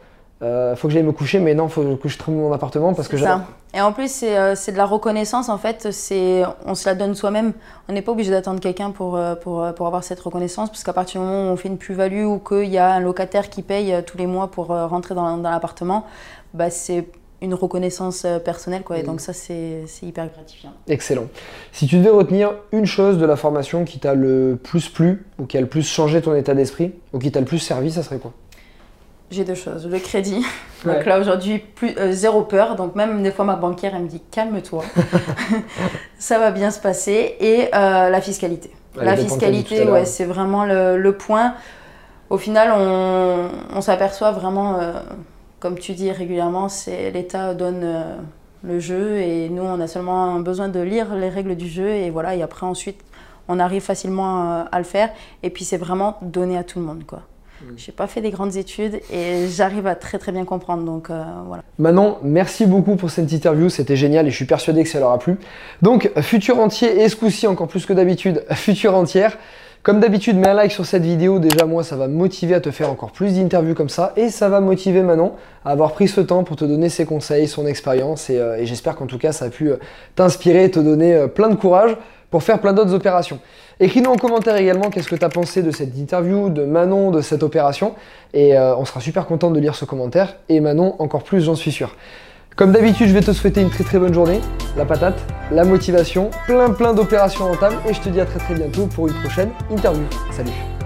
euh, 0.41 0.75
faut 0.75 0.87
que 0.87 0.93
j'aille 0.93 1.03
me 1.03 1.11
coucher, 1.11 1.39
mais 1.39 1.53
non, 1.53 1.69
faut 1.69 1.95
que 1.95 2.09
je 2.09 2.17
trouve 2.17 2.35
mon 2.35 2.51
appartement 2.51 2.93
parce 2.93 3.07
que 3.07 3.15
j'adore. 3.15 3.41
Et 3.73 3.81
en 3.81 3.93
plus, 3.93 4.23
euh, 4.23 4.53
c'est 4.55 4.71
de 4.71 4.77
la 4.77 4.85
reconnaissance, 4.85 5.49
en 5.49 5.57
fait, 5.57 5.87
on 6.65 6.75
se 6.75 6.89
la 6.89 6.95
donne 6.95 7.15
soi-même. 7.15 7.53
On 7.87 7.93
n'est 7.93 8.01
pas 8.01 8.11
obligé 8.11 8.29
d'attendre 8.29 8.59
quelqu'un 8.59 8.91
pour, 8.91 9.15
euh, 9.15 9.35
pour, 9.35 9.65
pour, 9.73 9.87
avoir 9.87 10.03
cette 10.03 10.19
reconnaissance, 10.19 10.69
parce 10.69 10.83
qu'à 10.83 10.93
partir 10.93 11.21
du 11.21 11.27
moment 11.27 11.49
où 11.49 11.53
on 11.53 11.57
fait 11.57 11.69
une 11.69 11.77
plus-value 11.77 12.25
ou 12.25 12.39
qu'il 12.39 12.69
y 12.69 12.77
a 12.77 12.91
un 12.91 12.99
locataire 12.99 13.49
qui 13.49 13.61
paye 13.61 13.95
tous 14.05 14.17
les 14.17 14.27
mois 14.27 14.51
pour 14.51 14.67
rentrer 14.67 15.15
dans, 15.15 15.37
dans 15.37 15.49
l'appartement, 15.49 16.05
bah, 16.53 16.69
c'est 16.69 17.07
une 17.41 17.53
reconnaissance 17.53 18.25
personnelle, 18.43 18.83
quoi. 18.83 18.97
Et 18.97 19.03
donc 19.03 19.21
ça, 19.21 19.33
c'est 19.33 19.83
hyper 20.01 20.29
gratifiant. 20.29 20.71
Excellent. 20.87 21.27
Si 21.71 21.87
tu 21.87 21.97
devais 21.97 22.09
retenir 22.09 22.53
une 22.71 22.85
chose 22.85 23.17
de 23.17 23.25
la 23.25 23.35
formation 23.35 23.85
qui 23.85 23.99
t'a 23.99 24.13
le 24.13 24.59
plus 24.61 24.89
plu, 24.89 25.25
ou 25.39 25.45
qui 25.45 25.57
a 25.57 25.61
le 25.61 25.67
plus 25.67 25.87
changé 25.87 26.21
ton 26.21 26.35
état 26.35 26.53
d'esprit, 26.53 26.93
ou 27.11 27.19
qui 27.19 27.31
t'a 27.31 27.39
le 27.39 27.45
plus 27.45 27.59
servi, 27.59 27.91
ça 27.91 28.03
serait 28.03 28.19
quoi? 28.19 28.33
J'ai 29.31 29.43
deux 29.43 29.55
choses. 29.55 29.87
Le 29.87 29.99
crédit. 29.99 30.45
Donc 30.85 31.05
là, 31.05 31.19
aujourd'hui, 31.19 31.59
plus 31.59 31.95
euh, 31.97 32.11
zéro 32.11 32.41
peur. 32.41 32.75
Donc 32.75 32.95
même 32.95 33.23
des 33.23 33.31
fois, 33.31 33.45
ma 33.45 33.55
banquière, 33.55 33.95
elle 33.95 34.03
me 34.03 34.07
dit 34.07 34.21
calme-toi. 34.31 34.83
ça 36.19 36.39
va 36.39 36.51
bien 36.51 36.71
se 36.71 36.79
passer. 36.79 37.35
Et 37.39 37.69
euh, 37.73 38.09
la 38.09 38.21
fiscalité. 38.21 38.71
la 38.95 39.15
fiscalité, 39.15 39.87
ouais, 39.87 40.05
c'est 40.05 40.25
vraiment 40.25 40.65
le, 40.65 41.11
point. 41.11 41.55
Au 42.29 42.37
final, 42.37 42.71
on, 43.75 43.81
s'aperçoit 43.81 44.31
vraiment, 44.31 44.79
euh, 44.79 44.93
comme 45.59 45.79
tu 45.79 45.93
dis 45.93 46.11
régulièrement, 46.11 46.69
c'est 46.69 47.11
l'État 47.11 47.53
donne 47.53 48.05
le 48.63 48.79
jeu 48.79 49.17
et 49.17 49.49
nous, 49.49 49.63
on 49.63 49.79
a 49.79 49.87
seulement 49.87 50.39
besoin 50.39 50.69
de 50.69 50.79
lire 50.79 51.15
les 51.15 51.29
règles 51.29 51.55
du 51.55 51.67
jeu 51.67 51.89
et 51.89 52.09
voilà. 52.09 52.35
Et 52.35 52.41
après, 52.41 52.65
ensuite, 52.65 52.99
on 53.47 53.59
arrive 53.59 53.81
facilement 53.81 54.65
à 54.71 54.77
le 54.77 54.85
faire. 54.85 55.09
Et 55.43 55.49
puis, 55.49 55.65
c'est 55.65 55.77
vraiment 55.77 56.17
donné 56.21 56.57
à 56.57 56.63
tout 56.63 56.79
le 56.79 56.85
monde, 56.85 57.03
quoi. 57.05 57.23
Mm. 57.63 57.73
Je 57.77 57.87
n'ai 57.87 57.93
pas 57.95 58.07
fait 58.07 58.21
des 58.21 58.31
grandes 58.31 58.55
études 58.55 58.99
et 59.11 59.47
j'arrive 59.47 59.87
à 59.87 59.95
très 59.95 60.19
très 60.19 60.31
bien 60.31 60.45
comprendre. 60.45 60.83
Donc 60.83 61.09
euh, 61.09 61.23
voilà. 61.47 61.63
Manon, 61.79 62.17
merci 62.23 62.65
beaucoup 62.65 62.95
pour 62.95 63.09
cette 63.09 63.31
interview. 63.31 63.69
C'était 63.69 63.95
génial 63.95 64.27
et 64.27 64.31
je 64.31 64.35
suis 64.35 64.45
persuadé 64.45 64.83
que 64.83 64.89
ça 64.89 64.99
leur 64.99 65.11
a 65.11 65.19
plu. 65.19 65.37
Donc, 65.81 66.11
futur 66.21 66.59
entier 66.59 67.01
et 67.01 67.09
ce 67.09 67.15
coup-ci, 67.15 67.47
encore 67.47 67.67
plus 67.67 67.85
que 67.85 67.93
d'habitude, 67.93 68.43
futur 68.51 68.95
entière. 68.95 69.37
Comme 69.81 69.99
d'habitude, 69.99 70.37
mets 70.37 70.47
un 70.47 70.53
like 70.53 70.71
sur 70.71 70.85
cette 70.85 71.03
vidéo. 71.03 71.39
Déjà, 71.39 71.65
moi, 71.65 71.83
ça 71.83 71.97
va 71.97 72.07
me 72.07 72.15
motiver 72.15 72.55
à 72.55 72.61
te 72.61 72.71
faire 72.71 72.89
encore 72.89 73.11
plus 73.11 73.33
d'interviews 73.33 73.75
comme 73.75 73.89
ça. 73.89 74.13
Et 74.15 74.29
ça 74.29 74.47
va 74.47 74.61
motiver 74.61 75.01
Manon 75.01 75.33
à 75.65 75.71
avoir 75.71 75.91
pris 75.91 76.07
ce 76.07 76.21
temps 76.21 76.45
pour 76.45 76.55
te 76.55 76.63
donner 76.63 76.87
ses 76.87 77.03
conseils, 77.03 77.49
son 77.49 77.65
expérience. 77.67 78.29
Et, 78.29 78.39
euh, 78.39 78.63
j'espère 78.63 78.95
qu'en 78.95 79.07
tout 79.07 79.17
cas, 79.17 79.33
ça 79.33 79.45
a 79.45 79.49
pu 79.49 79.71
euh, 79.71 79.75
t'inspirer, 80.15 80.71
te 80.71 80.79
donner 80.79 81.27
plein 81.27 81.49
de 81.49 81.55
courage 81.55 81.97
pour 82.33 82.41
faire 82.41 82.57
plein 82.57 82.73
d'autres 82.73 82.95
opérations. 82.95 83.37
Écris-nous 83.79 84.09
en 84.09 84.15
commentaire 84.15 84.55
également 84.55 84.89
qu'est-ce 84.89 85.07
que 85.07 85.15
tu 85.15 85.23
as 85.23 85.29
pensé 85.29 85.61
de 85.61 85.69
cette 85.69 85.95
interview, 85.95 86.49
de 86.49 86.65
Manon, 86.65 87.11
de 87.11 87.21
cette 87.21 87.43
opération. 87.43 87.93
Et 88.33 88.57
euh, 88.57 88.75
on 88.75 88.85
sera 88.85 89.01
super 89.01 89.27
content 89.27 89.51
de 89.51 89.59
lire 89.59 89.75
ce 89.75 89.85
commentaire. 89.85 90.37
Et 90.49 90.59
Manon, 90.59 90.95
encore 90.97 91.21
plus, 91.21 91.41
j'en 91.41 91.53
suis 91.53 91.71
sûr. 91.71 91.95
Comme 92.55 92.71
d'habitude, 92.71 93.07
je 93.07 93.13
vais 93.13 93.21
te 93.21 93.33
souhaiter 93.33 93.61
une 93.61 93.69
très 93.69 93.83
très 93.83 93.99
bonne 93.99 94.15
journée. 94.15 94.41
La 94.75 94.85
patate, 94.85 95.19
la 95.51 95.63
motivation, 95.63 96.31
plein 96.47 96.71
plein 96.71 96.95
d'opérations 96.95 97.45
rentables. 97.45 97.75
Et 97.87 97.93
je 97.93 98.01
te 98.01 98.09
dis 98.09 98.19
à 98.19 98.25
très 98.25 98.39
très 98.39 98.55
bientôt 98.55 98.87
pour 98.87 99.07
une 99.07 99.13
prochaine 99.13 99.51
interview. 99.69 100.01
Salut 100.31 100.82